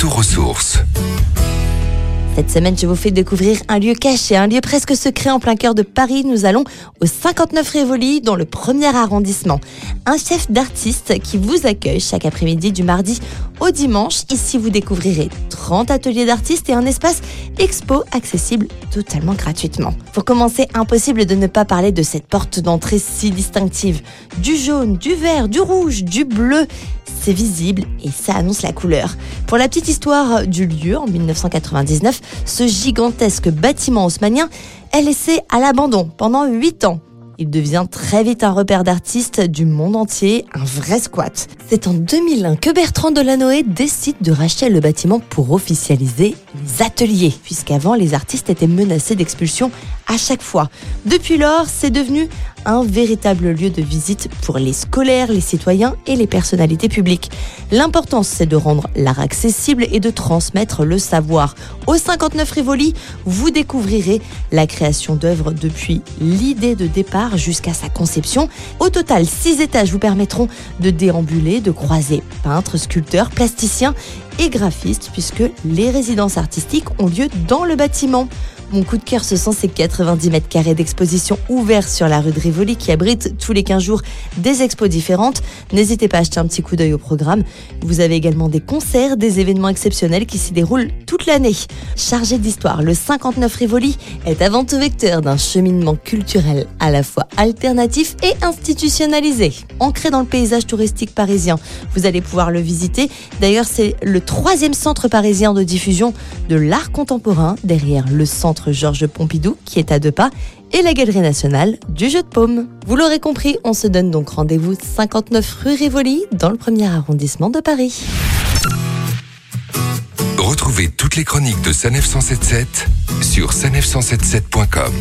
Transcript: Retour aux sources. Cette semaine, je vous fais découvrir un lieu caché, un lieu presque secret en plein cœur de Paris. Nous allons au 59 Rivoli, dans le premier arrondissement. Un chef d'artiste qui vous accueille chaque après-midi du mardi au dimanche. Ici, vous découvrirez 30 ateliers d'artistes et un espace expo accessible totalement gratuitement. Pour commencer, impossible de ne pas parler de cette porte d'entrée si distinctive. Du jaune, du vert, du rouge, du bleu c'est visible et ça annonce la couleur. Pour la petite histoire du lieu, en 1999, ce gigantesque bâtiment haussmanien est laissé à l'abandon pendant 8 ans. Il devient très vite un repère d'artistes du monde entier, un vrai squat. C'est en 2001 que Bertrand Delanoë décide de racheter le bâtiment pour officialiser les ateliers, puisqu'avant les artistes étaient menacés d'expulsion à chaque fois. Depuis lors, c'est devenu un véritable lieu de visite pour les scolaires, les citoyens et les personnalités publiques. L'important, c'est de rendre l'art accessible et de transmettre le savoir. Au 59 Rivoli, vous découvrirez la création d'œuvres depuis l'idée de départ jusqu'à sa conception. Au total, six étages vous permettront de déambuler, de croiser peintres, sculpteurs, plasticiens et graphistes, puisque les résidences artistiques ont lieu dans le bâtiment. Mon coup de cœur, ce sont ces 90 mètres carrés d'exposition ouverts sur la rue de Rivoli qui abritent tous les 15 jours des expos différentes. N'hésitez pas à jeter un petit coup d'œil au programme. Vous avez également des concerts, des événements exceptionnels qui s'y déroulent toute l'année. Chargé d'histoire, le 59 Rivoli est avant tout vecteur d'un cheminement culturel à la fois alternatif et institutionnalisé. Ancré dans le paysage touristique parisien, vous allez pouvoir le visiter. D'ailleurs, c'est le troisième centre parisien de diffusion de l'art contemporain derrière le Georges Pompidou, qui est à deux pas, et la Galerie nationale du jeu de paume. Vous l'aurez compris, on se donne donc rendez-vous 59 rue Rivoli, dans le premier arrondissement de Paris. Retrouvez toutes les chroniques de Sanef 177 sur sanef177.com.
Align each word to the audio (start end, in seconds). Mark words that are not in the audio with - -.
Retour 0.00 0.18
aux 0.18 0.22
sources. 0.22 0.78
Cette 2.34 2.50
semaine, 2.50 2.74
je 2.78 2.86
vous 2.86 2.96
fais 2.96 3.10
découvrir 3.10 3.58
un 3.68 3.78
lieu 3.78 3.92
caché, 3.92 4.34
un 4.34 4.46
lieu 4.46 4.62
presque 4.62 4.96
secret 4.96 5.28
en 5.28 5.40
plein 5.40 5.56
cœur 5.56 5.74
de 5.74 5.82
Paris. 5.82 6.24
Nous 6.24 6.46
allons 6.46 6.64
au 7.02 7.06
59 7.06 7.68
Rivoli, 7.68 8.22
dans 8.22 8.34
le 8.34 8.46
premier 8.46 8.86
arrondissement. 8.86 9.60
Un 10.06 10.16
chef 10.16 10.50
d'artiste 10.50 11.18
qui 11.18 11.36
vous 11.36 11.66
accueille 11.66 12.00
chaque 12.00 12.24
après-midi 12.24 12.72
du 12.72 12.82
mardi 12.82 13.20
au 13.60 13.70
dimanche. 13.70 14.22
Ici, 14.30 14.58
vous 14.58 14.70
découvrirez 14.70 15.28
30 15.50 15.90
ateliers 15.90 16.26
d'artistes 16.26 16.68
et 16.68 16.72
un 16.72 16.86
espace 16.86 17.20
expo 17.58 18.04
accessible 18.12 18.66
totalement 18.90 19.34
gratuitement. 19.34 19.94
Pour 20.12 20.24
commencer, 20.24 20.66
impossible 20.74 21.26
de 21.26 21.34
ne 21.34 21.46
pas 21.46 21.64
parler 21.64 21.92
de 21.92 22.02
cette 22.02 22.26
porte 22.26 22.60
d'entrée 22.60 22.98
si 22.98 23.30
distinctive. 23.30 24.02
Du 24.38 24.56
jaune, 24.56 24.96
du 24.96 25.14
vert, 25.14 25.48
du 25.48 25.60
rouge, 25.60 26.04
du 26.04 26.24
bleu 26.24 26.66
c'est 27.22 27.32
visible 27.32 27.82
et 28.02 28.10
ça 28.10 28.34
annonce 28.34 28.62
la 28.62 28.72
couleur. 28.72 29.14
Pour 29.46 29.58
la 29.58 29.68
petite 29.68 29.88
histoire 29.88 30.46
du 30.46 30.66
lieu, 30.66 30.96
en 30.96 31.06
1999, 31.06 32.20
ce 32.46 32.66
gigantesque 32.66 33.50
bâtiment 33.50 34.06
haussmanien 34.06 34.48
est 34.92 35.02
laissé 35.02 35.40
à 35.50 35.60
l'abandon 35.60 36.10
pendant 36.16 36.46
8 36.46 36.84
ans. 36.84 37.00
Il 37.42 37.48
devient 37.48 37.86
très 37.90 38.22
vite 38.22 38.44
un 38.44 38.52
repère 38.52 38.84
d'artistes 38.84 39.40
du 39.40 39.64
monde 39.64 39.96
entier, 39.96 40.44
un 40.52 40.62
vrai 40.62 41.00
squat. 41.00 41.48
C'est 41.70 41.86
en 41.86 41.94
2001 41.94 42.56
que 42.56 42.70
Bertrand 42.70 43.12
Delanoë 43.12 43.62
décide 43.62 44.16
de 44.20 44.30
racheter 44.30 44.68
le 44.68 44.78
bâtiment 44.80 45.20
pour 45.20 45.50
officialiser 45.52 46.36
les 46.54 46.82
ateliers, 46.84 47.32
puisqu'avant 47.42 47.94
les 47.94 48.12
artistes 48.12 48.50
étaient 48.50 48.66
menacés 48.66 49.14
d'expulsion 49.14 49.70
à 50.06 50.18
chaque 50.18 50.42
fois. 50.42 50.68
Depuis 51.06 51.38
lors, 51.38 51.64
c'est 51.66 51.90
devenu 51.90 52.28
un 52.66 52.84
véritable 52.84 53.50
lieu 53.52 53.70
de 53.70 53.82
visite 53.82 54.28
pour 54.42 54.58
les 54.58 54.72
scolaires, 54.72 55.32
les 55.32 55.40
citoyens 55.40 55.96
et 56.06 56.16
les 56.16 56.26
personnalités 56.26 56.88
publiques. 56.88 57.30
L'important, 57.70 58.22
c'est 58.22 58.46
de 58.46 58.56
rendre 58.56 58.88
l'art 58.96 59.20
accessible 59.20 59.86
et 59.90 60.00
de 60.00 60.10
transmettre 60.10 60.84
le 60.84 60.98
savoir. 60.98 61.54
Au 61.86 61.96
59 61.96 62.50
Rivoli, 62.50 62.94
vous 63.24 63.50
découvrirez 63.50 64.20
la 64.52 64.66
création 64.66 65.14
d'œuvres 65.14 65.52
depuis 65.52 66.02
l'idée 66.20 66.74
de 66.74 66.86
départ 66.86 67.29
jusqu'à 67.36 67.74
sa 67.74 67.88
conception. 67.88 68.48
Au 68.78 68.90
total, 68.90 69.26
six 69.26 69.60
étages 69.60 69.92
vous 69.92 69.98
permettront 69.98 70.48
de 70.80 70.90
déambuler, 70.90 71.60
de 71.60 71.70
croiser 71.70 72.22
peintres, 72.42 72.76
sculpteurs, 72.76 73.30
plasticiens 73.30 73.94
et 74.38 74.48
graphistes, 74.48 75.10
puisque 75.12 75.42
les 75.64 75.90
résidences 75.90 76.38
artistiques 76.38 76.88
ont 76.98 77.06
lieu 77.06 77.28
dans 77.46 77.64
le 77.64 77.76
bâtiment. 77.76 78.28
Mon 78.72 78.84
coup 78.84 78.98
de 78.98 79.02
cœur, 79.02 79.24
ce 79.24 79.34
sont 79.34 79.50
ces 79.50 79.66
90 79.66 80.30
mètres 80.30 80.48
carrés 80.48 80.76
d'exposition 80.76 81.36
ouverts 81.48 81.88
sur 81.88 82.06
la 82.06 82.20
rue 82.20 82.30
de 82.30 82.38
Rivoli 82.38 82.76
qui 82.76 82.92
abritent 82.92 83.36
tous 83.36 83.52
les 83.52 83.64
15 83.64 83.82
jours 83.82 84.00
des 84.36 84.62
expos 84.62 84.88
différentes. 84.88 85.42
N'hésitez 85.72 86.06
pas 86.06 86.18
à 86.18 86.22
jeter 86.22 86.38
un 86.38 86.46
petit 86.46 86.62
coup 86.62 86.76
d'œil 86.76 86.92
au 86.92 86.98
programme. 86.98 87.42
Vous 87.82 87.98
avez 87.98 88.14
également 88.14 88.48
des 88.48 88.60
concerts, 88.60 89.16
des 89.16 89.40
événements 89.40 89.70
exceptionnels 89.70 90.24
qui 90.24 90.38
s'y 90.38 90.52
déroulent 90.52 90.90
toute 91.04 91.26
l'année. 91.26 91.56
Chargé 91.96 92.38
d'histoire, 92.38 92.82
le 92.82 92.94
59 92.94 93.52
Rivoli 93.56 93.98
est 94.24 94.40
avant 94.40 94.64
tout 94.64 94.78
vecteur 94.78 95.20
d'un 95.20 95.36
cheminement 95.36 95.96
culturel 95.96 96.68
à 96.78 96.92
la 96.92 97.02
fois 97.02 97.26
alternatif 97.38 98.14
et 98.22 98.34
institutionnalisé. 98.44 99.52
Ancré 99.80 100.10
dans 100.10 100.20
le 100.20 100.26
paysage 100.26 100.68
touristique 100.68 101.12
parisien, 101.12 101.56
vous 101.96 102.06
allez 102.06 102.20
pouvoir 102.20 102.52
le 102.52 102.60
visiter. 102.60 103.10
D'ailleurs, 103.40 103.66
c'est 103.66 103.96
le 104.00 104.20
troisième 104.20 104.74
centre 104.74 105.08
parisien 105.08 105.54
de 105.54 105.64
diffusion 105.64 106.14
de 106.48 106.54
l'art 106.54 106.92
contemporain 106.92 107.56
derrière 107.64 108.04
le 108.08 108.26
Georges 108.68 109.06
Pompidou, 109.06 109.56
qui 109.64 109.78
est 109.78 109.92
à 109.92 109.98
deux 109.98 110.12
pas, 110.12 110.30
et 110.72 110.82
la 110.82 110.94
Galerie 110.94 111.20
nationale 111.20 111.78
du 111.88 112.08
jeu 112.08 112.22
de 112.22 112.28
paume. 112.28 112.68
Vous 112.86 112.96
l'aurez 112.96 113.20
compris, 113.20 113.56
on 113.64 113.72
se 113.72 113.86
donne 113.86 114.10
donc 114.10 114.30
rendez-vous 114.30 114.74
59 114.74 115.56
rue 115.64 115.74
Rivoli, 115.74 116.24
dans 116.32 116.50
le 116.50 116.56
premier 116.56 116.86
arrondissement 116.86 117.50
de 117.50 117.60
Paris. 117.60 118.04
Retrouvez 120.38 120.88
toutes 120.88 121.16
les 121.16 121.24
chroniques 121.24 121.62
de 121.62 121.72
Sanef 121.72 122.06
177 122.06 122.86
sur 123.22 123.52
sanef177.com. 123.52 124.92